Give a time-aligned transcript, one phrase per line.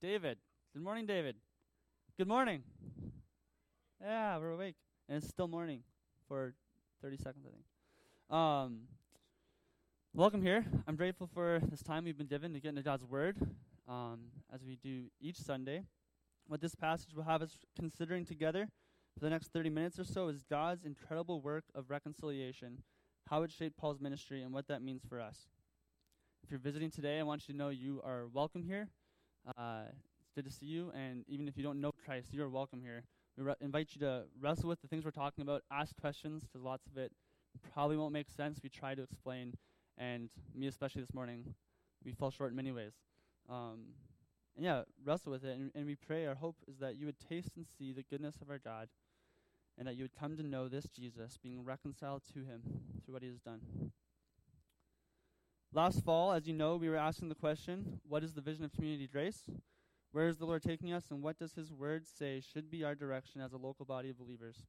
[0.00, 0.38] David.
[0.72, 1.34] Good morning, David.
[2.16, 2.62] Good morning.
[4.00, 4.76] Yeah, we're awake.
[5.08, 5.80] And it's still morning
[6.28, 6.54] for
[7.02, 8.38] 30 seconds, I think.
[8.38, 8.82] Um,
[10.14, 10.64] welcome here.
[10.86, 13.38] I'm grateful for this time we've been given to get into God's Word
[13.88, 14.20] um,
[14.54, 15.82] as we do each Sunday.
[16.46, 18.68] What this passage will have us considering together
[19.14, 22.84] for the next 30 minutes or so is God's incredible work of reconciliation,
[23.28, 25.48] how it shaped Paul's ministry, and what that means for us.
[26.44, 28.90] If you're visiting today, I want you to know you are welcome here.
[29.56, 29.84] Uh,
[30.20, 32.82] it's good to see you, and even if you don't know Christ, you are welcome
[32.82, 33.04] here.
[33.36, 36.62] We re- invite you to wrestle with the things we're talking about, ask questions, because
[36.62, 37.12] lots of it
[37.72, 38.60] probably won't make sense.
[38.62, 39.54] We try to explain,
[39.96, 41.54] and me especially this morning,
[42.04, 42.92] we fell short in many ways.
[43.48, 43.94] Um,
[44.54, 46.26] and yeah, wrestle with it, and, and we pray.
[46.26, 48.88] Our hope is that you would taste and see the goodness of our God,
[49.78, 52.60] and that you would come to know this Jesus, being reconciled to Him
[53.04, 53.92] through what He has done.
[55.74, 58.72] Last fall, as you know, we were asking the question what is the vision of
[58.72, 59.42] Community Grace?
[60.12, 62.94] Where is the Lord taking us, and what does His Word say should be our
[62.94, 64.64] direction as a local body of believers?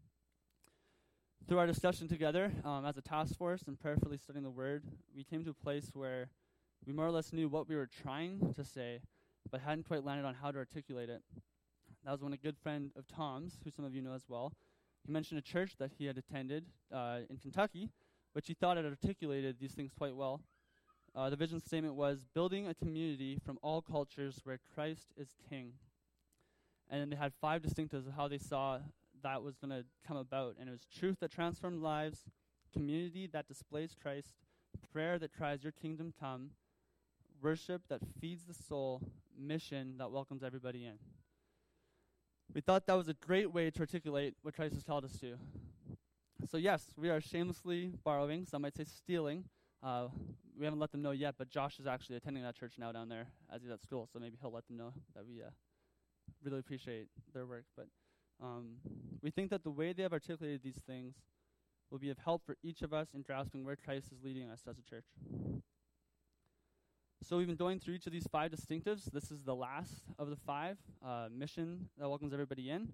[1.48, 4.84] Through our discussion together um, as a task force and prayerfully studying the Word,
[5.16, 6.32] we came to a place where
[6.86, 9.00] we more or less knew what we were trying to say,
[9.50, 11.22] but hadn't quite landed on how to articulate it.
[12.04, 14.52] That was when a good friend of Tom's, who some of you know as well,
[15.06, 17.90] he mentioned a church that he had attended uh, in Kentucky,
[18.34, 20.42] which he thought had articulated these things quite well.
[21.16, 25.74] Uh, the vision statement was building a community from all cultures where Christ is king.
[26.90, 28.80] And they had five distinctives of how they saw
[29.22, 30.56] that was going to come about.
[30.60, 32.24] And it was truth that transformed lives,
[32.74, 34.36] community that displays Christ,
[34.92, 36.52] prayer that tries your kingdom come,
[37.42, 39.02] worship that feeds the soul,
[39.38, 40.96] mission that welcomes everybody in.
[42.54, 45.36] We thought that was a great way to articulate what Christ has called us to.
[46.50, 49.44] So, yes, we are shamelessly borrowing, some might say stealing,
[49.84, 50.08] uh,
[50.60, 53.08] we haven't let them know yet, but Josh is actually attending that church now down
[53.08, 55.50] there as he's at school, so maybe he'll let them know that we uh,
[56.44, 57.64] really appreciate their work.
[57.78, 57.88] But
[58.44, 58.76] um,
[59.22, 61.16] we think that the way they have articulated these things
[61.90, 64.62] will be of help for each of us in grasping where Christ is leading us
[64.70, 65.06] as a church.
[67.24, 69.12] So we've been going through each of these five distinctives.
[69.12, 72.94] This is the last of the five uh, mission that welcomes everybody in.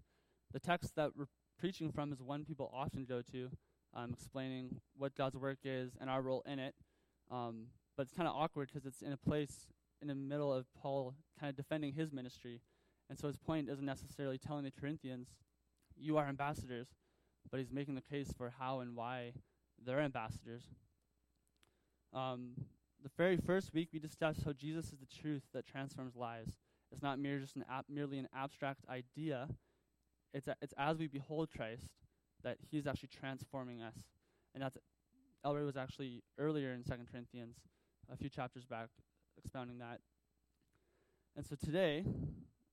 [0.54, 1.28] The text that we're
[1.60, 3.50] preaching from is one people often go to,
[3.94, 6.76] um, explaining what God's work is and our role in it.
[7.32, 9.68] Um, but it's kind of awkward because it's in a place
[10.02, 12.62] in the middle of Paul kind of defending his ministry.
[13.10, 15.30] And so his point isn't necessarily telling the Corinthians,
[15.98, 16.88] you are ambassadors,
[17.50, 19.34] but he's making the case for how and why
[19.84, 20.64] they're ambassadors.
[22.14, 22.52] Um,
[23.04, 26.58] the very first week, we discussed how Jesus is the truth that transforms lives.
[26.92, 29.48] It's not mere just an ap- merely an abstract idea.
[30.34, 31.88] It's, a, it's as we behold Christ
[32.44, 33.96] that he's actually transforming us.
[34.54, 34.78] And that's
[35.46, 37.58] Elroy was actually earlier in Second Corinthians,
[38.12, 38.90] a few chapters back,
[39.38, 40.00] expounding that.
[41.38, 42.04] And so today,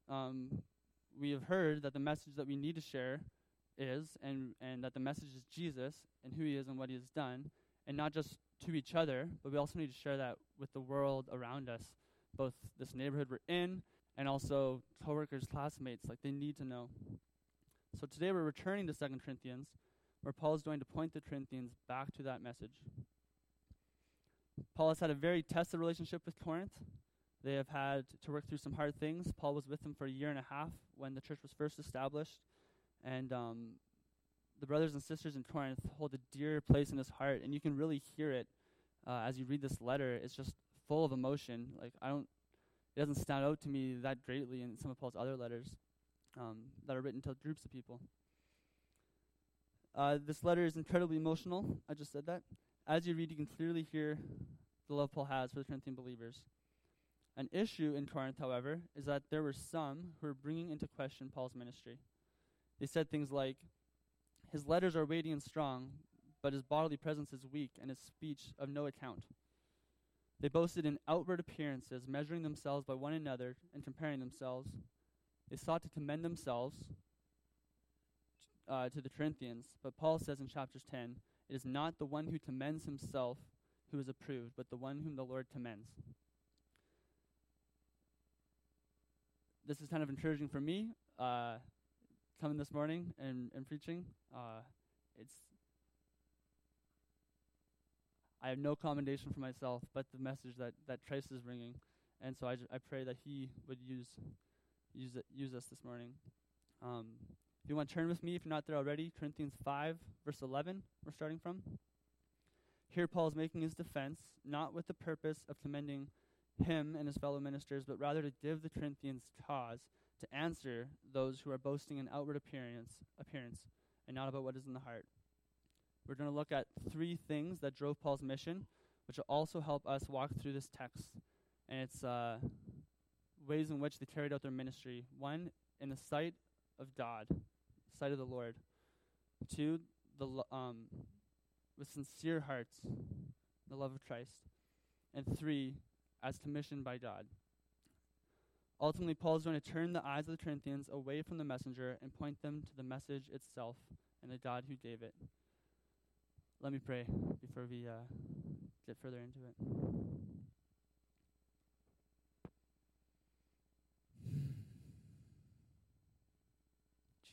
[0.08, 0.62] um,
[1.20, 3.20] we have heard that the message that we need to share
[3.76, 6.94] is, and, and that the message is Jesus and who he is and what he
[6.94, 7.50] has done,
[7.86, 10.80] and not just to each other, but we also need to share that with the
[10.80, 11.82] world around us,
[12.34, 13.82] both this neighborhood we're in
[14.16, 16.08] and also coworkers, classmates.
[16.08, 16.88] Like they need to know.
[18.00, 19.68] So today we're returning to Second Corinthians,
[20.22, 22.70] where Paul is going to point the Corinthians back to that message.
[24.74, 26.72] Paul has had a very tested relationship with Corinth.
[27.44, 29.32] They have had to work through some hard things.
[29.36, 31.78] Paul was with them for a year and a half when the church was first
[31.78, 32.40] established.
[33.04, 33.72] And um,
[34.60, 37.60] the brothers and sisters in Corinth hold a dear place in his heart, and you
[37.60, 38.46] can really hear it
[39.06, 40.14] uh, as you read this letter.
[40.14, 40.54] It's just
[40.86, 41.72] full of emotion.
[41.80, 42.28] Like I don't,
[42.96, 45.66] it doesn't stand out to me that greatly in some of Paul's other letters
[46.38, 48.00] um, that are written to groups of people.
[49.94, 51.78] Uh, this letter is incredibly emotional.
[51.88, 52.42] I just said that.
[52.86, 54.18] As you read, you can clearly hear
[54.88, 56.40] the love Paul has for the Corinthian believers.
[57.36, 61.30] An issue in Corinth, however, is that there were some who were bringing into question
[61.34, 61.98] Paul's ministry.
[62.80, 63.56] They said things like,
[64.50, 65.90] His letters are weighty and strong,
[66.42, 69.26] but his bodily presence is weak and his speech of no account.
[70.40, 74.70] They boasted in outward appearances, measuring themselves by one another and comparing themselves.
[75.48, 76.76] They sought to commend themselves
[78.72, 81.16] uh, to the Corinthians, but Paul says in chapters 10
[81.50, 83.36] it is not the one who commends himself
[83.90, 85.88] who is approved, but the one whom the Lord commends.
[89.66, 90.88] This is kind of encouraging for me
[91.18, 91.56] uh,
[92.40, 94.06] coming this morning and, and preaching.
[94.34, 94.62] Uh,
[95.20, 95.34] it's
[98.42, 101.74] I have no commendation for myself, but the message that, that Christ is bringing.
[102.20, 104.08] And so I, I pray that he would use
[104.94, 106.14] use it, use us this morning.
[106.82, 107.06] Um,
[107.62, 110.42] if you want to turn with me, if you're not there already, Corinthians 5, verse
[110.42, 111.62] 11, we're starting from.
[112.88, 116.08] Here, Paul is making his defense, not with the purpose of commending
[116.62, 119.80] him and his fellow ministers, but rather to give the Corinthians cause
[120.20, 123.60] to answer those who are boasting in outward appearance, appearance
[124.06, 125.06] and not about what is in the heart.
[126.08, 128.66] We're going to look at three things that drove Paul's mission,
[129.06, 131.10] which will also help us walk through this text
[131.68, 132.38] and its uh,
[133.46, 135.06] ways in which they carried out their ministry.
[135.18, 135.50] One,
[135.80, 136.34] in the sight
[136.78, 137.26] of God,
[137.98, 138.56] sight of the Lord.
[139.54, 139.80] Two,
[140.18, 140.86] the um,
[141.78, 142.80] with sincere hearts,
[143.68, 144.32] the love of Christ.
[145.14, 145.74] And three,
[146.22, 147.26] as commissioned by God.
[148.80, 151.98] Ultimately, Paul is going to turn the eyes of the Corinthians away from the messenger
[152.02, 153.76] and point them to the message itself
[154.22, 155.14] and the God who gave it.
[156.60, 157.04] Let me pray
[157.40, 158.04] before we uh,
[158.86, 159.54] get further into it.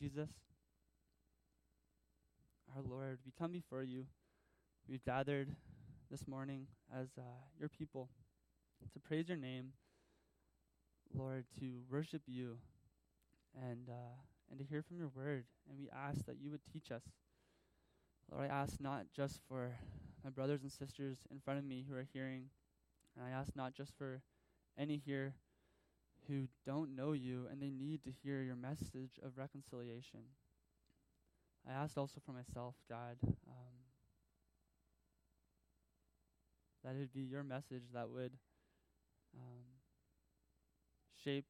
[0.00, 0.30] Jesus,
[2.76, 4.06] our Lord, we come before you.
[4.88, 5.48] We've gathered
[6.10, 7.22] this morning as uh,
[7.58, 8.08] your people
[8.92, 9.72] to praise your name,
[11.12, 12.58] Lord, to worship you,
[13.54, 14.14] and uh,
[14.50, 15.44] and to hear from your word.
[15.68, 17.02] And we ask that you would teach us.
[18.30, 19.72] Lord, I ask not just for
[20.22, 22.50] my brothers and sisters in front of me who are hearing,
[23.16, 24.22] and I ask not just for
[24.78, 25.34] any here
[26.28, 30.20] who don't know you and they need to hear your message of reconciliation.
[31.68, 33.74] I asked also for myself, God, um,
[36.84, 38.32] that it would be your message that would
[39.34, 39.64] um,
[41.22, 41.46] shape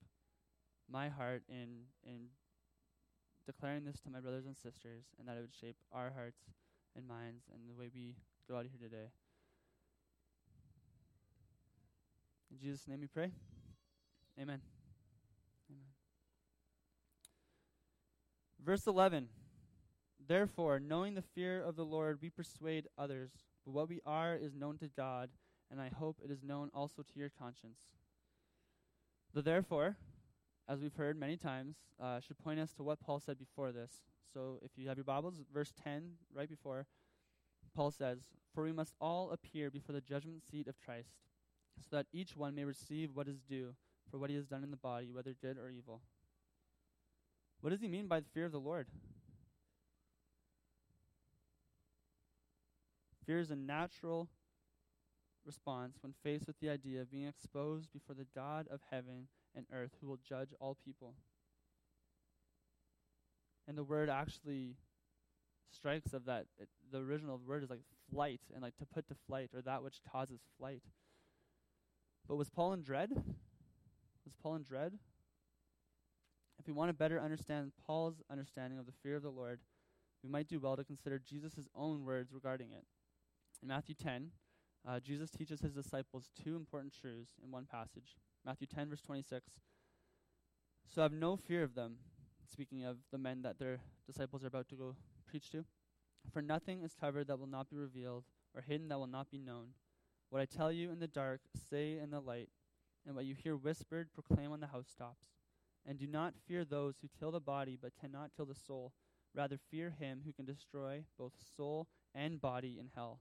[0.91, 2.27] my heart in in
[3.47, 6.43] declaring this to my brothers and sisters, and that it would shape our hearts
[6.97, 8.15] and minds and the way we
[8.49, 9.11] go out of here today.
[12.51, 13.31] In Jesus' name we pray.
[14.39, 14.61] Amen.
[15.71, 15.87] Amen.
[18.65, 19.29] Verse 11
[20.27, 23.31] Therefore, knowing the fear of the Lord, we persuade others,
[23.65, 25.31] but what we are is known to God,
[25.71, 27.81] and I hope it is known also to your conscience.
[29.33, 29.97] The therefore,
[30.69, 34.03] as we've heard many times, uh, should point us to what Paul said before this.
[34.33, 36.87] So if you have your Bibles, verse 10, right before,
[37.75, 38.19] Paul says,
[38.55, 41.11] For we must all appear before the judgment seat of Christ,
[41.81, 43.75] so that each one may receive what is due
[44.11, 46.03] for what he has done in the body, whether good or evil.
[47.61, 48.87] What does he mean by the fear of the Lord?
[53.31, 54.29] Fear is a natural
[55.47, 59.67] response when faced with the idea of being exposed before the God of heaven and
[59.73, 61.15] earth who will judge all people.
[63.69, 64.75] And the word actually
[65.73, 66.47] strikes of that.
[66.91, 70.01] The original word is like flight, and like to put to flight, or that which
[70.11, 70.83] causes flight.
[72.27, 73.11] But was Paul in dread?
[74.25, 74.95] Was Paul in dread?
[76.59, 79.61] If we want to better understand Paul's understanding of the fear of the Lord,
[80.25, 82.83] we might do well to consider Jesus' own words regarding it.
[83.63, 84.31] In Matthew 10,
[84.89, 88.17] uh, Jesus teaches his disciples two important truths in one passage.
[88.45, 89.61] Matthew 10, verse 26.
[90.89, 91.97] So have no fear of them,
[92.51, 94.97] speaking of the men that their disciples are about to go
[95.29, 95.65] preach to.
[96.33, 98.25] For nothing is covered that will not be revealed,
[98.55, 99.69] or hidden that will not be known.
[100.31, 101.41] What I tell you in the dark,
[101.71, 102.49] say in the light,
[103.07, 105.27] and what you hear whispered, proclaim on the housetops.
[105.87, 108.93] And do not fear those who kill the body, but cannot kill the soul.
[109.35, 113.21] Rather, fear him who can destroy both soul and body in hell.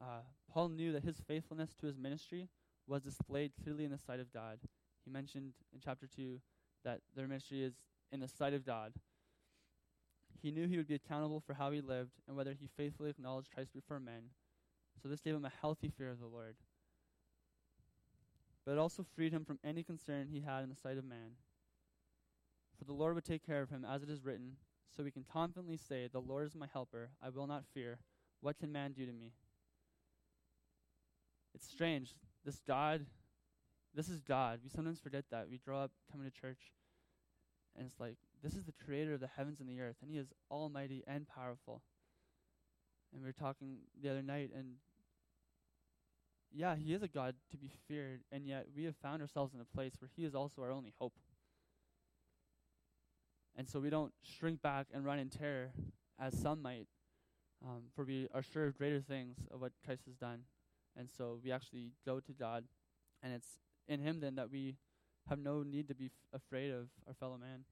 [0.00, 0.22] uh,
[0.52, 2.48] Paul knew that his faithfulness to his ministry
[2.86, 4.58] was displayed clearly in the sight of God.
[5.04, 6.40] He mentioned in chapter 2
[6.84, 7.74] that their ministry is
[8.12, 8.92] in the sight of God.
[10.42, 13.50] He knew he would be accountable for how he lived and whether he faithfully acknowledged
[13.54, 14.30] Christ before men.
[15.02, 16.56] So this gave him a healthy fear of the Lord.
[18.64, 21.36] But it also freed him from any concern he had in the sight of man.
[22.78, 24.56] For the Lord would take care of him, as it is written,
[24.96, 27.98] so we can confidently say, The Lord is my helper, I will not fear.
[28.40, 29.32] What can man do to me?
[31.54, 32.14] It's strange.
[32.44, 33.06] This God,
[33.94, 34.60] this is God.
[34.62, 35.48] We sometimes forget that.
[35.48, 36.72] We grow up coming to church,
[37.76, 40.18] and it's like, this is the creator of the heavens and the earth, and he
[40.18, 41.82] is almighty and powerful.
[43.12, 44.74] And we were talking the other night, and
[46.52, 49.60] yeah, he is a God to be feared, and yet we have found ourselves in
[49.60, 51.14] a place where he is also our only hope.
[53.56, 55.70] And so we don't shrink back and run in terror,
[56.18, 56.88] as some might,
[57.64, 60.40] um, for we are sure of greater things of what Christ has done.
[60.96, 62.64] And so we actually go to God,
[63.22, 63.58] and it's
[63.88, 64.76] in Him then that we
[65.28, 67.64] have no need to be f- afraid of our fellow man.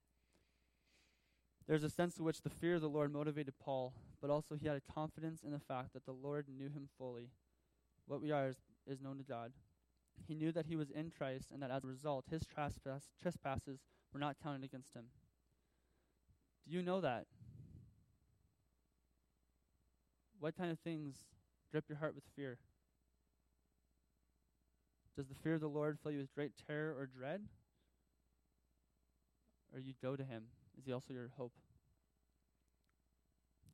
[1.67, 4.67] There's a sense to which the fear of the Lord motivated Paul, but also he
[4.67, 7.31] had a confidence in the fact that the Lord knew him fully.
[8.07, 9.52] What we are is, is known to God.
[10.26, 13.81] He knew that he was in Christ and that as a result, his trespass, trespasses
[14.12, 15.05] were not counted against him.
[16.69, 17.26] Do you know that?
[20.38, 21.17] What kind of things
[21.71, 22.59] grip your heart with fear?
[25.16, 27.42] Does the fear of the Lord fill you with great terror or dread?
[29.73, 30.45] Or you go to him?
[30.78, 31.52] Is he also your hope?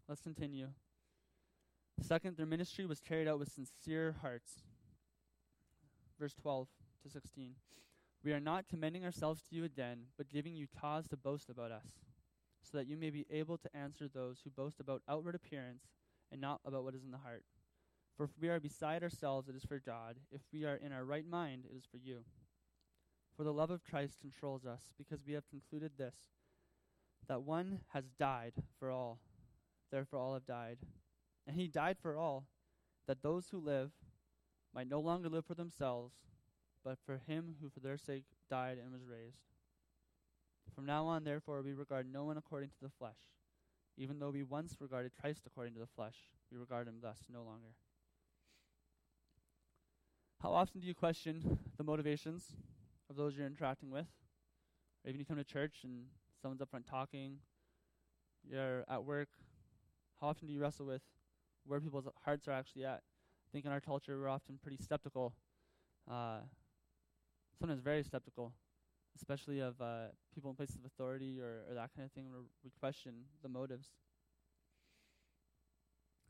[0.08, 0.68] Let's continue.
[2.00, 4.62] Second, their ministry was carried out with sincere hearts.
[6.18, 6.68] Verse 12
[7.02, 7.54] to 16.
[8.24, 11.70] We are not commending ourselves to you again, but giving you cause to boast about
[11.70, 11.86] us,
[12.62, 15.84] so that you may be able to answer those who boast about outward appearance
[16.32, 17.44] and not about what is in the heart.
[18.18, 20.16] For if we are beside ourselves, it is for God.
[20.32, 22.24] If we are in our right mind, it is for you.
[23.36, 26.16] For the love of Christ controls us, because we have concluded this
[27.28, 29.20] that one has died for all,
[29.92, 30.78] therefore all have died.
[31.46, 32.46] And he died for all,
[33.06, 33.92] that those who live
[34.74, 36.14] might no longer live for themselves,
[36.84, 39.44] but for him who for their sake died and was raised.
[40.74, 43.18] From now on, therefore, we regard no one according to the flesh.
[43.96, 46.16] Even though we once regarded Christ according to the flesh,
[46.50, 47.74] we regard him thus no longer.
[50.42, 52.44] How often do you question the motivations
[53.10, 54.06] of those you're interacting with?
[55.04, 56.06] Or even you come to church and
[56.40, 57.38] someone's up front talking,
[58.48, 59.28] you're at work.
[60.20, 61.02] How often do you wrestle with
[61.66, 63.02] where people's hearts are actually at?
[63.02, 65.34] I think in our culture we're often pretty skeptical,
[66.10, 66.40] uh,
[67.58, 68.52] sometimes very skeptical,
[69.16, 72.42] especially of uh, people in places of authority or, or that kind of thing where
[72.64, 73.88] we question the motives.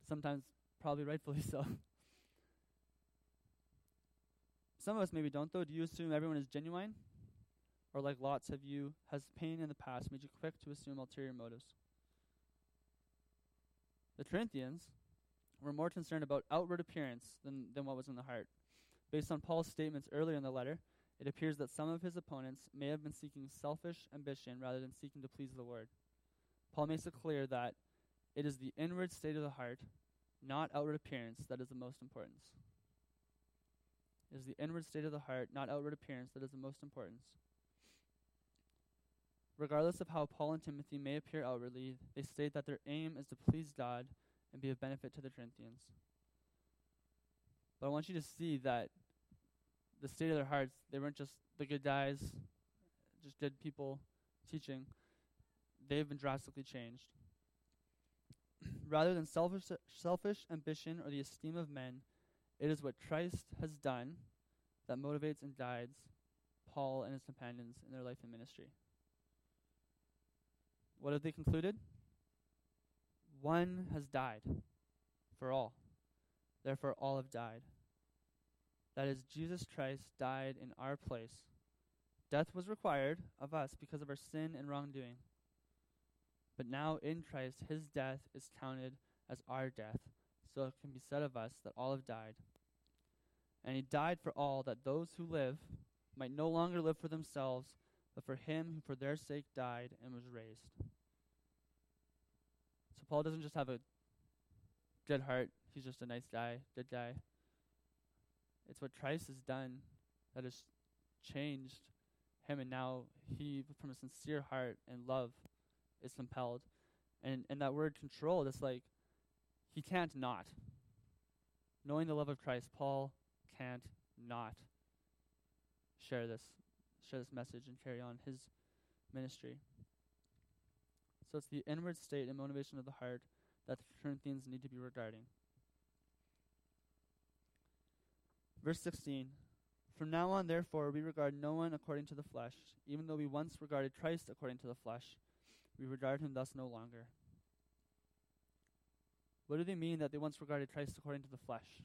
[0.08, 0.44] Sometimes,
[0.80, 1.64] probably rightfully so.
[4.78, 5.64] Some of us maybe don't, though.
[5.64, 6.94] Do you assume everyone is genuine?
[7.92, 10.98] Or, like lots, have you, has pain in the past made you quick to assume
[10.98, 11.64] ulterior motives?
[14.18, 14.84] The Corinthians
[15.60, 18.46] were more concerned about outward appearance than, than what was in the heart.
[19.10, 20.78] Based on Paul's statements earlier in the letter,
[21.20, 24.92] it appears that some of his opponents may have been seeking selfish ambition rather than
[24.92, 25.88] seeking to please the Lord.
[26.74, 27.74] Paul makes it clear that
[28.36, 29.80] it is the inward state of the heart,
[30.46, 32.52] not outward appearance, that is the most importance.
[34.32, 36.82] It is the inward state of the heart, not outward appearance, that is the most
[36.82, 37.22] importance.
[39.58, 43.26] Regardless of how Paul and Timothy may appear outwardly, they state that their aim is
[43.26, 44.06] to please God
[44.52, 45.80] and be of benefit to the Corinthians.
[47.80, 48.88] But I want you to see that
[50.00, 52.18] the state of their hearts, they weren't just the good guys,
[53.22, 53.98] just good people
[54.50, 54.86] teaching.
[55.88, 57.06] They've been drastically changed.
[58.88, 62.02] Rather than selfish, selfish ambition or the esteem of men,
[62.58, 64.14] it is what Christ has done
[64.88, 65.96] that motivates and guides
[66.72, 68.68] Paul and his companions in their life and ministry.
[71.00, 71.76] What have they concluded?
[73.40, 74.42] One has died
[75.38, 75.74] for all.
[76.64, 77.62] Therefore, all have died.
[78.96, 81.46] That is, Jesus Christ died in our place.
[82.30, 85.16] Death was required of us because of our sin and wrongdoing.
[86.56, 88.94] But now in Christ, his death is counted
[89.30, 90.00] as our death.
[90.54, 92.34] So it can be said of us that all have died.
[93.64, 95.58] And he died for all, that those who live
[96.16, 97.68] might no longer live for themselves,
[98.14, 100.68] but for him who for their sake died and was raised.
[102.94, 103.80] So Paul doesn't just have a
[105.06, 107.14] good heart, he's just a nice guy, good guy.
[108.68, 109.78] It's what Christ has done
[110.34, 110.62] that has
[111.22, 111.80] changed
[112.46, 113.04] him, and now
[113.38, 115.30] he, from a sincere heart and love,
[116.02, 116.62] is compelled.
[117.22, 118.82] And and that word control, it's like
[119.78, 120.46] he can't not.
[121.86, 123.12] Knowing the love of Christ, Paul
[123.56, 123.84] can't
[124.26, 124.54] not
[125.96, 126.42] share this
[127.08, 128.40] share this message and carry on his
[129.14, 129.58] ministry.
[131.30, 133.22] So it's the inward state and motivation of the heart
[133.68, 135.20] that the Corinthians need to be regarding.
[138.64, 139.28] Verse 16
[139.96, 142.54] From now on, therefore, we regard no one according to the flesh.
[142.88, 145.18] Even though we once regarded Christ according to the flesh,
[145.78, 147.06] we regard him thus no longer.
[149.48, 151.82] What do they mean that they once regarded Christ according to the flesh?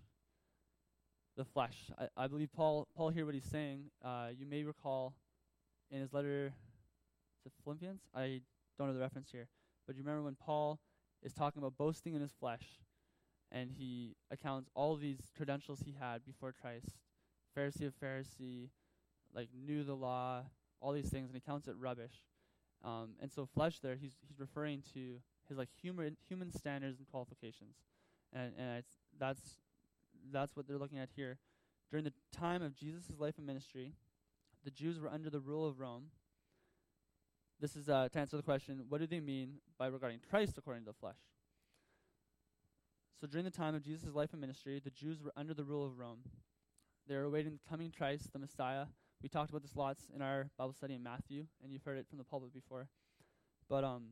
[1.37, 1.89] The flesh.
[1.97, 3.85] I, I believe Paul Paul here what he's saying.
[4.03, 5.15] Uh, you may recall
[5.89, 6.53] in his letter
[7.43, 8.01] to Philippians.
[8.13, 8.41] I
[8.77, 9.47] don't know the reference here,
[9.87, 10.79] but you remember when Paul
[11.23, 12.81] is talking about boasting in his flesh,
[13.49, 16.97] and he accounts all these credentials he had before Christ,
[17.57, 18.69] Pharisee of Pharisee,
[19.33, 20.43] like knew the law,
[20.81, 22.25] all these things, and he counts it rubbish.
[22.83, 25.21] Um, and so flesh there, he's he's referring to
[25.57, 27.75] like human human standards and qualifications,
[28.31, 28.83] and and
[29.19, 29.57] that's
[30.31, 31.37] that's what they're looking at here.
[31.89, 33.93] During the time of Jesus' life and ministry,
[34.63, 36.05] the Jews were under the rule of Rome.
[37.59, 40.83] This is uh, to answer the question what do they mean by regarding Christ according
[40.83, 41.17] to the flesh?
[43.19, 45.85] So during the time of Jesus' life and ministry, the Jews were under the rule
[45.85, 46.19] of Rome.
[47.07, 48.85] They were awaiting the coming Christ, the Messiah.
[49.21, 52.07] We talked about this lots in our Bible study in Matthew, and you've heard it
[52.09, 52.87] from the pulpit before.
[53.69, 54.03] But um,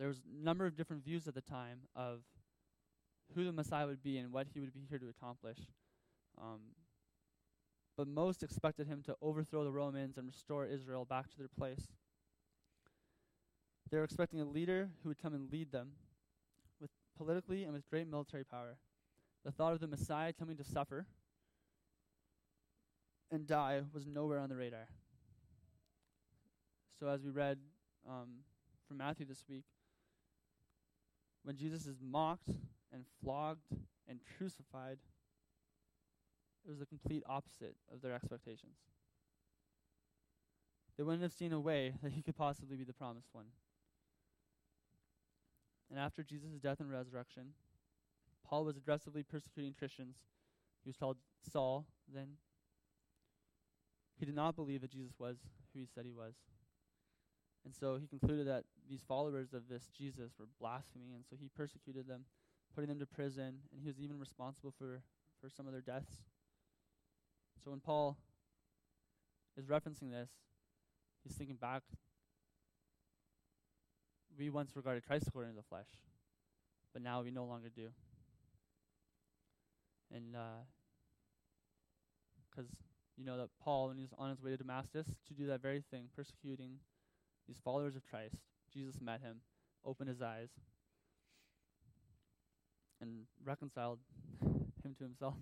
[0.00, 2.22] there was a number of different views at the time of
[3.34, 5.58] who the Messiah would be and what he would be here to accomplish.
[6.40, 6.60] Um,
[7.98, 11.88] but most expected him to overthrow the Romans and restore Israel back to their place.
[13.90, 15.90] They were expecting a leader who would come and lead them
[16.80, 18.78] with politically and with great military power.
[19.44, 21.04] The thought of the Messiah coming to suffer
[23.30, 24.88] and die was nowhere on the radar.
[26.98, 27.58] So, as we read
[28.08, 28.44] um,
[28.88, 29.64] from Matthew this week,
[31.44, 32.48] when Jesus is mocked
[32.92, 33.66] and flogged
[34.08, 34.98] and crucified,
[36.64, 38.76] it was the complete opposite of their expectations.
[40.96, 43.46] They wouldn't have seen a way that he could possibly be the promised one.
[45.90, 47.54] And after Jesus' death and resurrection,
[48.46, 50.16] Paul was aggressively persecuting Christians.
[50.84, 51.16] He was called
[51.52, 52.36] Saul then.
[54.18, 55.38] He did not believe that Jesus was
[55.72, 56.34] who he said he was.
[57.64, 61.48] And so he concluded that these followers of this Jesus were blaspheming, and so he
[61.54, 62.24] persecuted them,
[62.74, 65.02] putting them to prison, and he was even responsible for,
[65.40, 66.22] for some of their deaths.
[67.62, 68.16] So when Paul
[69.58, 70.30] is referencing this,
[71.22, 71.82] he's thinking back.
[74.38, 75.88] We once regarded Christ according to the flesh,
[76.94, 77.88] but now we no longer do.
[80.14, 80.32] And
[82.50, 82.82] because uh,
[83.18, 85.60] you know that Paul, when he was on his way to Damascus to do that
[85.60, 86.78] very thing, persecuting
[87.46, 88.36] these followers of Christ,
[88.72, 89.40] Jesus met him,
[89.84, 90.50] opened his eyes,
[93.00, 93.98] and reconciled
[94.42, 95.34] him to himself.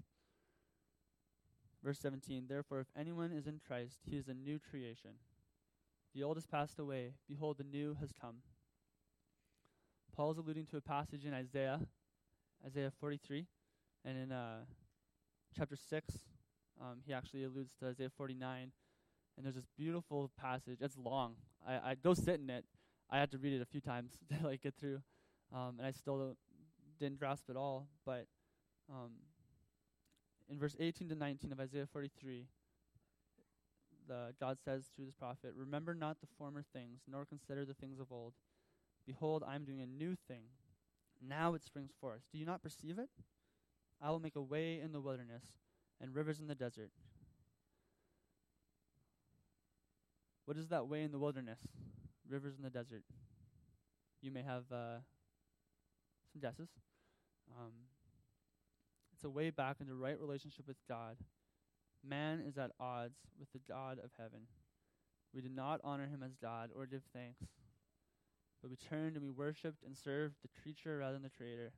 [1.82, 5.12] Verse 17 Therefore, if anyone is in Christ, he is a new creation.
[6.14, 7.12] The old has passed away.
[7.28, 8.36] Behold, the new has come.
[10.14, 11.80] Paul is alluding to a passage in Isaiah,
[12.66, 13.46] Isaiah 43,
[14.04, 14.64] and in uh,
[15.56, 16.14] chapter 6,
[16.80, 18.72] um, he actually alludes to Isaiah 49.
[19.38, 20.78] And there's this beautiful passage.
[20.80, 21.34] It's long.
[21.64, 22.64] I, I go sit in it.
[23.08, 25.00] I had to read it a few times to like get through,
[25.54, 26.36] um, and I still don't,
[26.98, 27.86] didn't grasp it all.
[28.04, 28.26] But
[28.90, 29.12] um,
[30.50, 32.46] in verse 18 to 19 of Isaiah 43,
[34.08, 38.00] the God says through this prophet, "Remember not the former things, nor consider the things
[38.00, 38.32] of old.
[39.06, 40.42] Behold, I am doing a new thing.
[41.22, 42.22] Now it springs forth.
[42.32, 43.10] Do you not perceive it?
[44.02, 45.44] I will make a way in the wilderness
[46.00, 46.90] and rivers in the desert."
[50.48, 51.58] What is that way in the wilderness?
[52.26, 53.02] Rivers in the desert.
[54.22, 55.04] You may have uh,
[56.32, 56.70] some guesses.
[57.54, 57.72] Um,
[59.12, 61.18] it's a way back into right relationship with God.
[62.02, 64.46] Man is at odds with the God of heaven.
[65.34, 67.44] We did not honor him as God or give thanks,
[68.62, 71.72] but we turned and we worshipped and served the creature rather than the creator.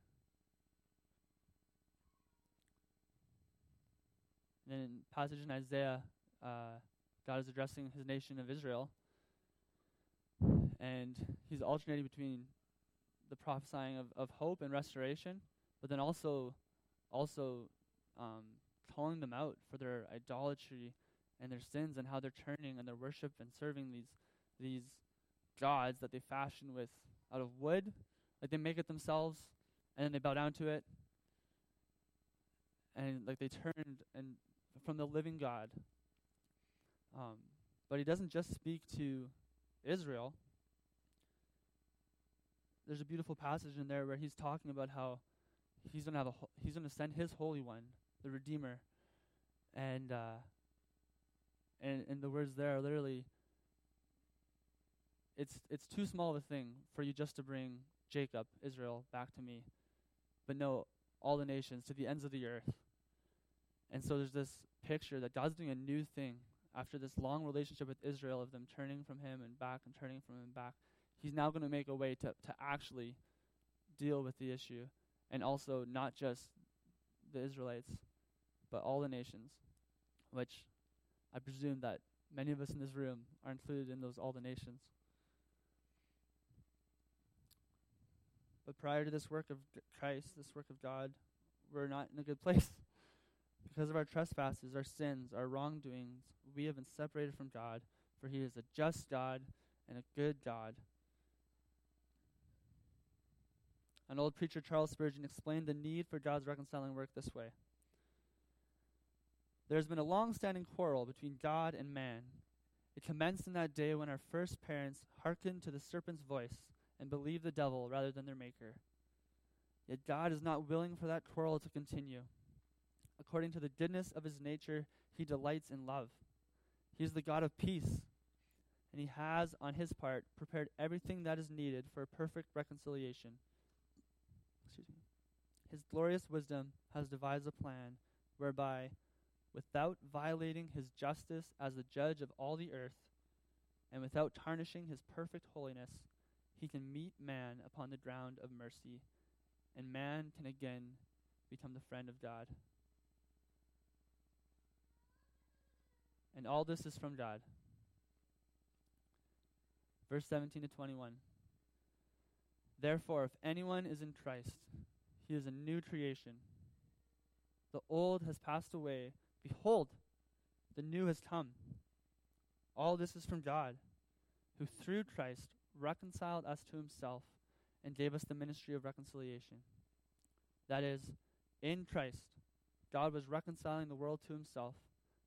[4.65, 6.03] And then passage in Isaiah,
[6.41, 6.79] uh,
[7.27, 8.89] God is addressing his nation of Israel,
[10.79, 11.15] and
[11.49, 12.45] he's alternating between
[13.29, 15.41] the prophesying of, of hope and restoration,
[15.81, 16.53] but then also
[17.11, 17.69] also
[18.19, 18.43] um,
[18.95, 20.93] calling them out for their idolatry
[21.41, 24.07] and their sins and how they're turning and their worship and serving these
[24.59, 24.83] these
[25.59, 26.89] gods that they fashion with
[27.33, 27.93] out of wood,
[28.41, 29.43] like they make it themselves,
[29.97, 30.83] and then they bow down to it,
[32.95, 34.33] and like they turned and
[34.85, 35.69] from the living God.
[37.15, 37.37] Um,
[37.89, 39.25] but he doesn't just speak to
[39.83, 40.33] Israel.
[42.87, 45.19] There's a beautiful passage in there where he's talking about how
[45.91, 47.83] he's gonna have a ho- he's gonna send his holy one,
[48.23, 48.79] the Redeemer,
[49.73, 50.39] and uh,
[51.81, 53.25] and and the words there are literally.
[55.37, 59.33] It's it's too small of a thing for you just to bring Jacob, Israel, back
[59.35, 59.63] to me,
[60.47, 60.87] but no,
[61.21, 62.69] all the nations to the ends of the earth.
[63.91, 66.37] And so there's this picture that God's doing a new thing
[66.75, 70.21] after this long relationship with Israel of them turning from Him and back and turning
[70.25, 70.73] from Him back.
[71.21, 73.15] He's now going to make a way to to actually
[73.97, 74.87] deal with the issue
[75.29, 76.49] and also not just
[77.33, 77.91] the Israelites,
[78.71, 79.51] but all the nations,
[80.31, 80.65] which
[81.33, 81.99] I presume that
[82.35, 84.81] many of us in this room are included in those all the nations.
[88.65, 89.57] But prior to this work of
[89.99, 91.11] Christ, this work of God,
[91.73, 92.71] we're not in a good place.
[93.67, 96.23] Because of our trespasses, our sins, our wrongdoings,
[96.55, 97.81] we have been separated from God,
[98.19, 99.41] for He is a just God
[99.87, 100.75] and a good God
[104.11, 107.45] An old preacher, Charles Spurgeon, explained the need for God's reconciling work this way
[109.69, 112.23] There has been a long standing quarrel between God and man.
[112.97, 116.57] It commenced in that day when our first parents hearkened to the serpent's voice
[116.99, 118.75] and believed the devil rather than their maker.
[119.87, 122.23] Yet God is not willing for that quarrel to continue.
[123.21, 126.09] According to the goodness of his nature, he delights in love.
[126.97, 128.01] He is the God of peace,
[128.91, 133.31] and he has, on his part, prepared everything that is needed for a perfect reconciliation.
[134.65, 135.03] Excuse me.
[135.69, 137.97] His glorious wisdom has devised a plan
[138.37, 138.89] whereby,
[139.53, 142.97] without violating his justice as the judge of all the earth,
[143.93, 145.91] and without tarnishing his perfect holiness,
[146.59, 149.01] he can meet man upon the ground of mercy,
[149.77, 150.97] and man can again
[151.49, 152.47] become the friend of God.
[156.35, 157.41] And all this is from God.
[160.09, 161.13] Verse 17 to 21.
[162.81, 164.57] Therefore, if anyone is in Christ,
[165.27, 166.33] he is a new creation.
[167.73, 169.13] The old has passed away.
[169.43, 169.87] Behold,
[170.75, 171.49] the new has come.
[172.75, 173.75] All this is from God,
[174.57, 177.23] who through Christ reconciled us to himself
[177.83, 179.57] and gave us the ministry of reconciliation.
[180.69, 181.01] That is,
[181.61, 182.23] in Christ,
[182.93, 184.75] God was reconciling the world to himself,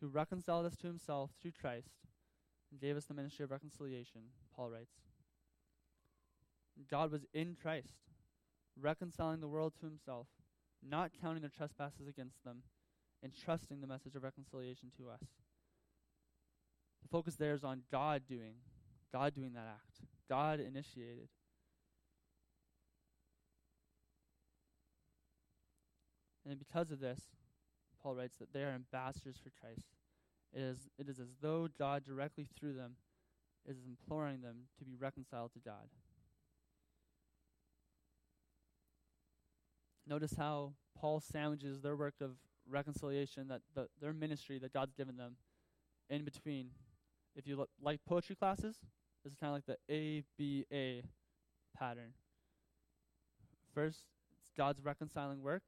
[0.00, 1.88] who reconciled us to himself through Christ
[2.70, 4.22] and gave us the ministry of reconciliation,
[4.54, 4.94] Paul writes.
[6.90, 7.94] God was in Christ,
[8.78, 10.26] reconciling the world to himself,
[10.86, 12.62] not counting their trespasses against them,
[13.22, 15.22] and trusting the message of reconciliation to us.
[17.02, 18.56] The focus there is on God doing,
[19.12, 20.06] God doing that act.
[20.28, 21.28] God initiated.
[26.48, 27.20] And because of this,
[28.02, 29.86] Paul writes that they are ambassadors for Christ.
[30.52, 32.92] It is, it is as though God directly through them
[33.68, 35.88] is imploring them to be reconciled to God.
[40.06, 42.36] Notice how Paul sandwiches their work of
[42.68, 45.36] reconciliation, that the, their ministry that God's given them,
[46.08, 46.68] in between.
[47.34, 48.76] If you look, like poetry classes,
[49.24, 51.02] this is kind of like the A B A
[51.76, 52.12] pattern.
[53.74, 54.04] First,
[54.40, 55.64] it's God's reconciling work,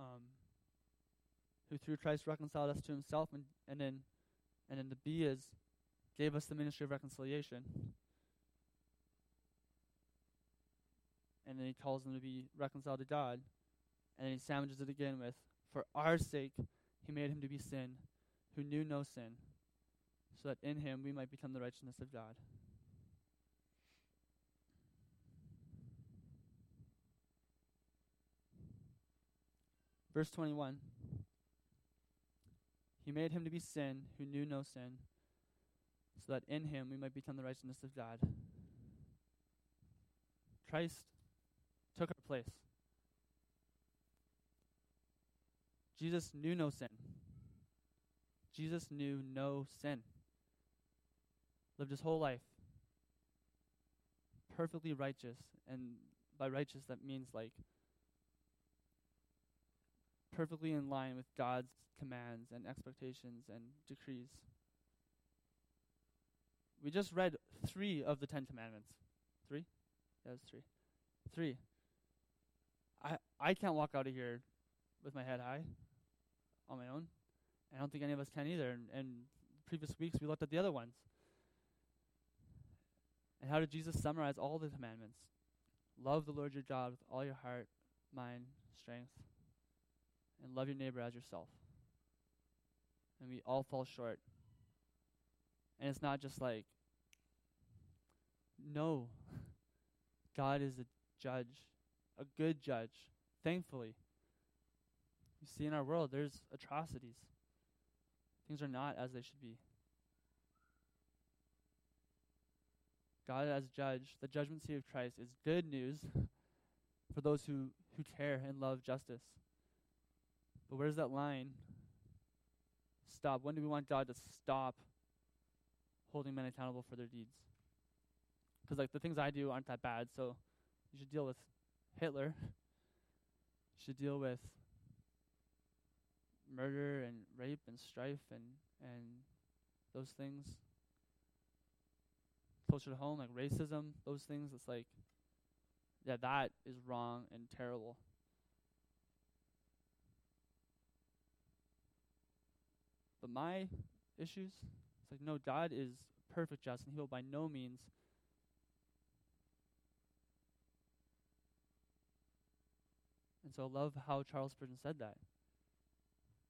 [0.00, 0.22] um,
[1.70, 4.00] who through Christ reconciled us to Himself, and, and then,
[4.68, 5.40] and then the B is
[6.18, 7.62] gave us the ministry of reconciliation.
[11.46, 13.40] And then He calls them to be reconciled to God,
[14.18, 15.34] and then He sandwiches it again with,
[15.72, 16.52] "For our sake,
[17.06, 17.96] He made Him to be sin,
[18.56, 19.36] who knew no sin."
[20.42, 22.34] so that in him we might become the righteousness of God.
[30.14, 30.76] Verse 21
[33.04, 34.98] He made him to be sin who knew no sin,
[36.24, 38.18] so that in him we might become the righteousness of God.
[40.68, 41.02] Christ
[41.98, 42.50] took our place.
[45.98, 46.88] Jesus knew no sin.
[48.54, 50.00] Jesus knew no sin
[51.78, 52.40] lived his whole life
[54.60, 55.38] perfectly righteous.
[55.66, 55.92] And
[56.38, 57.52] by righteous, that means like
[60.34, 64.28] perfectly in line with God's commands and expectations and decrees.
[66.82, 68.88] We just read three of the Ten Commandments.
[69.46, 69.66] Three?
[70.24, 70.62] Yeah, was three.
[71.34, 71.58] Three.
[73.02, 74.42] I I can't walk out of here
[75.04, 75.62] with my head high
[76.68, 77.06] on my own.
[77.74, 78.70] I don't think any of us can either.
[78.70, 79.06] And, and
[79.66, 80.94] previous weeks we looked at the other ones.
[83.40, 85.18] And how did Jesus summarize all the commandments?
[86.02, 87.68] Love the Lord your God with all your heart,
[88.14, 88.44] mind,
[88.76, 89.12] strength,
[90.44, 91.48] and love your neighbor as yourself.
[93.20, 94.18] And we all fall short.
[95.78, 96.64] And it's not just like,
[98.72, 99.08] no,
[100.36, 100.84] God is a
[101.20, 101.68] judge,
[102.18, 102.90] a good judge,
[103.42, 103.94] thankfully.
[105.40, 107.16] You see, in our world, there's atrocities.
[108.46, 109.58] Things are not as they should be.
[113.26, 116.00] God as judge, the judgment seat of Christ, is good news
[117.14, 119.22] for those who, who care and love justice.
[120.70, 121.50] But where's that line
[123.12, 123.40] stop?
[123.42, 124.76] When do we want God to stop
[126.12, 127.34] holding men accountable for their deeds?
[128.62, 130.36] Because like the things I do aren't that bad, so
[130.92, 131.36] you should deal with
[132.00, 132.34] Hitler.
[133.80, 134.40] You should deal with
[136.54, 138.42] murder and rape and strife and
[138.82, 139.02] and
[139.94, 140.46] those things
[142.68, 144.86] closer to home like racism those things it's like
[146.04, 147.96] yeah that is wrong and terrible
[153.32, 153.68] my
[154.18, 154.52] issues
[155.02, 155.90] it's like no god is
[156.34, 157.80] perfect just and he will by no means
[163.44, 165.14] and so I love how Charles Spurgeon said that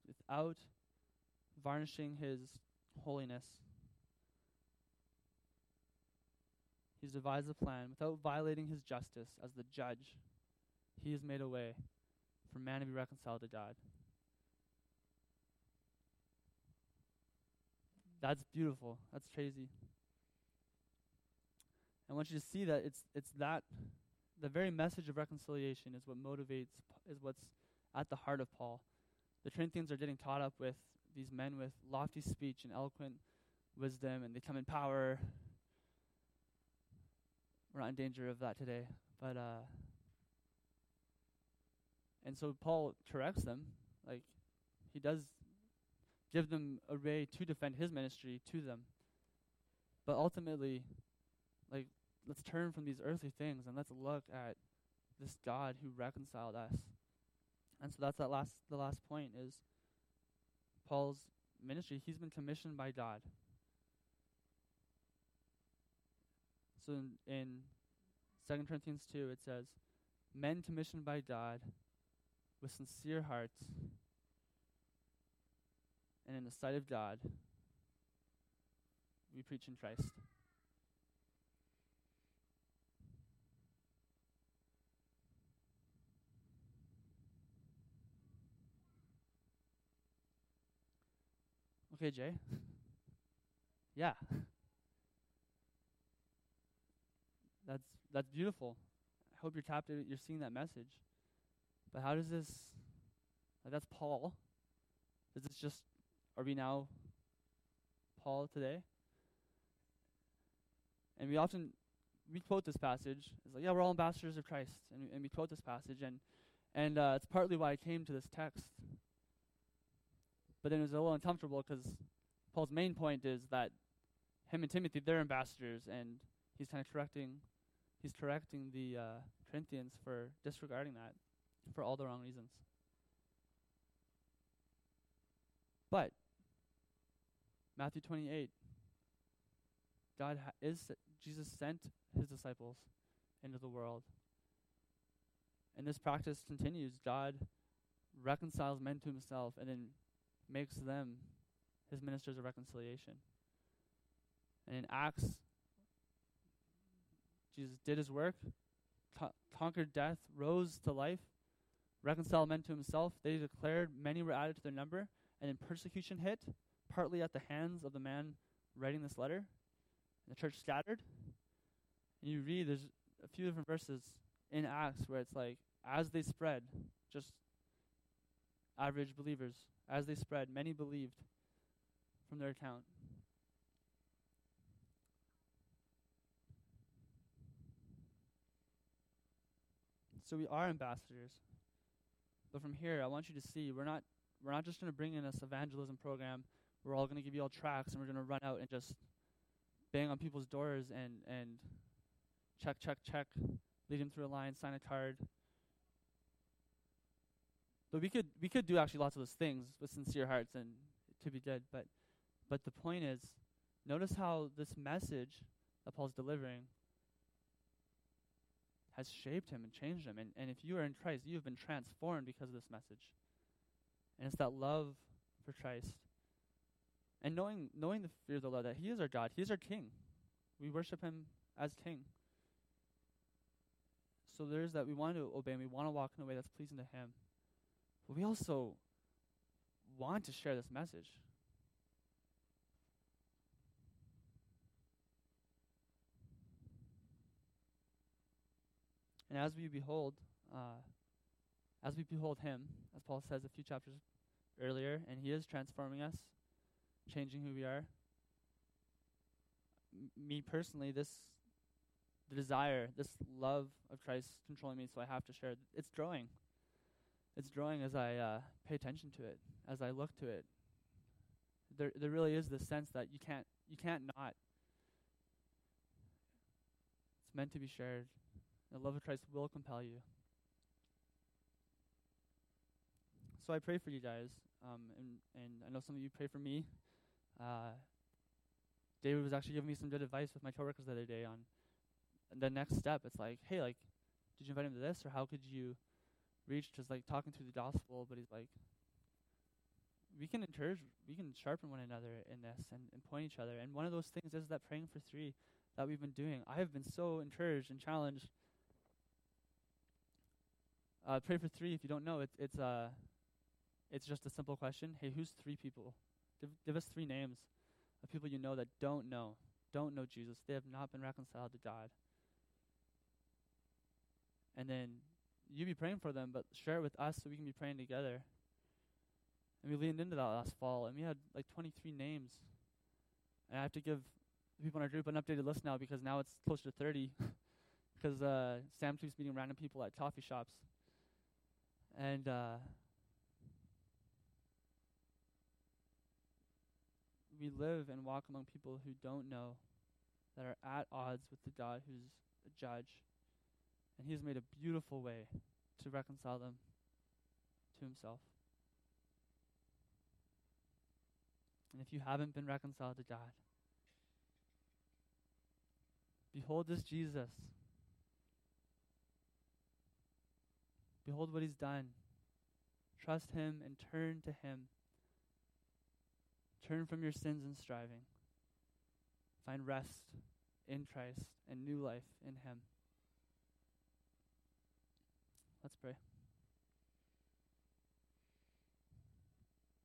[0.07, 0.57] without
[1.63, 2.41] varnishing his
[3.05, 3.45] holiness.
[7.01, 10.17] He's devised a plan without violating his justice as the judge.
[11.03, 11.75] He has made a way
[12.53, 13.75] for man to be reconciled to God.
[18.21, 18.99] That's beautiful.
[19.13, 19.69] That's crazy.
[22.11, 23.63] I want you to see that it's it's that
[24.41, 26.75] the very message of reconciliation is what motivates
[27.11, 27.41] is what's
[27.97, 28.81] at the heart of Paul
[29.45, 30.75] the Corinthians are getting taught up with
[31.17, 33.15] these men with lofty speech and eloquent
[33.79, 35.19] wisdom, and they come in power.
[37.73, 38.87] We're not in danger of that today,
[39.21, 39.63] but uh,
[42.27, 43.63] and so Paul corrects them,
[44.07, 44.23] like
[44.93, 45.21] he does
[46.33, 48.81] give them a way to defend his ministry to them.
[50.07, 50.83] But ultimately,
[51.73, 51.87] like
[52.27, 54.57] let's turn from these earthly things and let's look at
[55.21, 56.73] this God who reconciled us
[57.83, 59.55] and so that's that last the last point is
[60.89, 61.21] Paul's
[61.65, 62.03] ministry.
[62.05, 63.21] He's been commissioned by God.
[66.85, 67.59] So in, in
[68.49, 69.67] 2 Corinthians 2 it says,
[70.35, 71.61] Men commissioned by God
[72.61, 73.57] with sincere hearts
[76.31, 77.19] and in the sight of God,
[79.35, 80.09] we preach in Christ.
[91.95, 92.33] Okay, Jay.
[93.97, 94.13] yeah.
[97.67, 98.77] That's that's beautiful.
[99.33, 99.89] I hope you're tapped.
[99.91, 100.99] You're seeing that message.
[101.93, 102.51] But how does this?
[103.65, 104.33] Like that's Paul.
[105.37, 105.90] Is this just?
[106.41, 106.87] Are we now
[108.25, 108.79] Paul today?
[111.19, 111.75] And we often
[112.33, 113.31] we quote this passage.
[113.45, 116.19] It's like, yeah, we're all ambassadors of Christ, and, and we quote this passage, and
[116.75, 118.65] and uh, it's partly why I came to this text
[120.63, 121.85] but then it was a little uncomfortable because
[122.55, 123.71] Paul's main point is that
[124.51, 126.17] him and Timothy, they're ambassadors, and
[126.59, 127.37] he's kind of correcting,
[128.03, 129.03] he's correcting the uh,
[129.51, 131.15] Corinthians for disregarding that
[131.75, 132.51] for all the wrong reasons.
[135.91, 136.13] But
[137.81, 138.51] Matthew 28,
[140.19, 140.87] God ha- is
[141.25, 141.81] Jesus sent
[142.15, 142.77] his disciples
[143.43, 144.03] into the world.
[145.79, 146.99] And this practice continues.
[147.03, 147.37] God
[148.23, 149.87] reconciles men to himself and then
[150.53, 151.15] makes them
[151.91, 153.15] his ministers of reconciliation.
[154.69, 155.25] And in Acts,
[157.57, 158.35] Jesus did his work,
[159.19, 161.21] co- conquered death, rose to life,
[162.03, 163.15] reconciled men to himself.
[163.25, 165.09] They declared, many were added to their number,
[165.41, 166.41] and then persecution hit,
[166.93, 168.35] partly at the hands of the man
[168.79, 169.45] writing this letter.
[170.29, 171.01] The church scattered.
[172.23, 172.89] And you read, there's
[173.25, 174.03] a few different verses
[174.51, 175.57] in Acts where it's like,
[175.89, 176.63] as they spread,
[177.13, 177.33] just
[178.79, 179.55] average believers
[179.89, 181.15] as they spread, many believed
[182.29, 182.83] from their account.
[190.31, 191.33] So we are ambassadors.
[192.53, 194.03] But from here, I want you to see we're not
[194.45, 196.45] we're not just going to bring in this evangelism program.
[196.85, 198.69] We're all going to give you all tracts, and we're going to run out and
[198.69, 198.95] just
[199.93, 201.59] bang on people's doors and and
[202.63, 203.27] check check check,
[203.89, 205.17] lead them through a line, sign a card,
[207.93, 210.67] but we could we could do actually lots of those things with sincere hearts and
[211.25, 211.63] to be good.
[211.73, 211.87] But
[212.49, 213.21] but the point is,
[213.87, 215.43] notice how this message
[215.85, 216.63] that Paul's delivering
[218.97, 220.19] has shaped him and changed him.
[220.19, 223.09] And, and if you are in Christ, you have been transformed because of this message.
[224.19, 224.95] And it's that love
[225.45, 225.95] for Christ.
[227.23, 229.51] And knowing knowing the fear of the Lord that He is our God, He is
[229.51, 229.87] our King.
[230.61, 231.27] We worship Him
[231.59, 232.01] as King.
[234.37, 236.35] So there's that we want to obey and we want to walk in a way
[236.35, 237.11] that's pleasing to Him.
[238.09, 238.75] But we also
[239.99, 241.11] want to share this message.
[249.29, 250.15] And as we behold,
[250.53, 250.81] uh,
[251.85, 252.63] as we behold Him,
[252.97, 254.01] as Paul says a few chapters
[254.61, 256.15] earlier, and He is transforming us,
[257.13, 257.85] changing who we are.
[259.93, 261.21] M- me personally, this
[262.29, 263.09] the desire, this
[263.39, 265.57] love of Christ controlling me, so I have to share.
[265.75, 266.29] It's growing.
[267.37, 270.45] it's growing as I uh, pay attention to it, as I look to it.
[271.77, 274.35] There, there really is this sense that you can't, you can't not.
[277.25, 278.07] It's meant to be shared.
[278.73, 280.03] The love of Christ will compel you.
[283.47, 284.31] So I pray for you guys,
[284.65, 286.67] um, and and I know some of you pray for me.
[287.41, 287.73] Uh,
[289.03, 291.39] David was actually giving me some good advice with my coworkers the other day on
[292.39, 293.03] the next step.
[293.05, 293.77] It's like, hey, like,
[294.39, 295.77] did you invite him to this, or how could you
[296.47, 296.67] reach?
[296.77, 298.49] Just like talking through the gospel, but he's like,
[300.19, 303.53] we can encourage, we can sharpen one another in this and, and point each other.
[303.61, 305.35] And one of those things is that praying for three
[305.77, 306.43] that we've been doing.
[306.47, 308.29] I have been so encouraged and challenged.
[311.09, 311.73] Uh, pray for three.
[311.73, 312.89] If you don't know, it's it's uh,
[313.91, 314.97] it's just a simple question.
[315.01, 315.95] Hey, who's three people?
[316.41, 317.39] Give, give us three names
[318.03, 319.35] of people you know that don't know,
[319.73, 320.39] don't know Jesus.
[320.49, 321.91] They have not been reconciled to God.
[324.57, 324.89] And then
[325.53, 327.79] you be praying for them, but share it with us so we can be praying
[327.79, 328.23] together.
[329.63, 332.33] And we leaned into that last fall, and we had like 23 names.
[333.51, 334.01] And I have to give
[334.59, 337.11] the people in our group an updated list now because now it's closer to 30.
[338.03, 340.53] Because uh, Sam keeps meeting random people at coffee shops.
[341.99, 342.57] And uh,
[347.41, 349.57] we live and walk among people who don't know,
[350.37, 352.11] that are at odds with the God who's
[352.47, 352.99] a judge.
[353.99, 355.27] And He has made a beautiful way
[355.83, 356.55] to reconcile them
[357.79, 358.21] to Himself.
[361.73, 363.19] And if you haven't been reconciled to God,
[366.35, 367.31] behold this Jesus.
[371.07, 371.87] Behold what He's done.
[373.05, 374.69] Trust Him and turn to Him.
[376.67, 378.03] Turn from your sins and striving.
[379.47, 380.05] Find rest
[380.69, 382.59] in Christ and new life in Him.
[385.63, 385.95] Let's pray.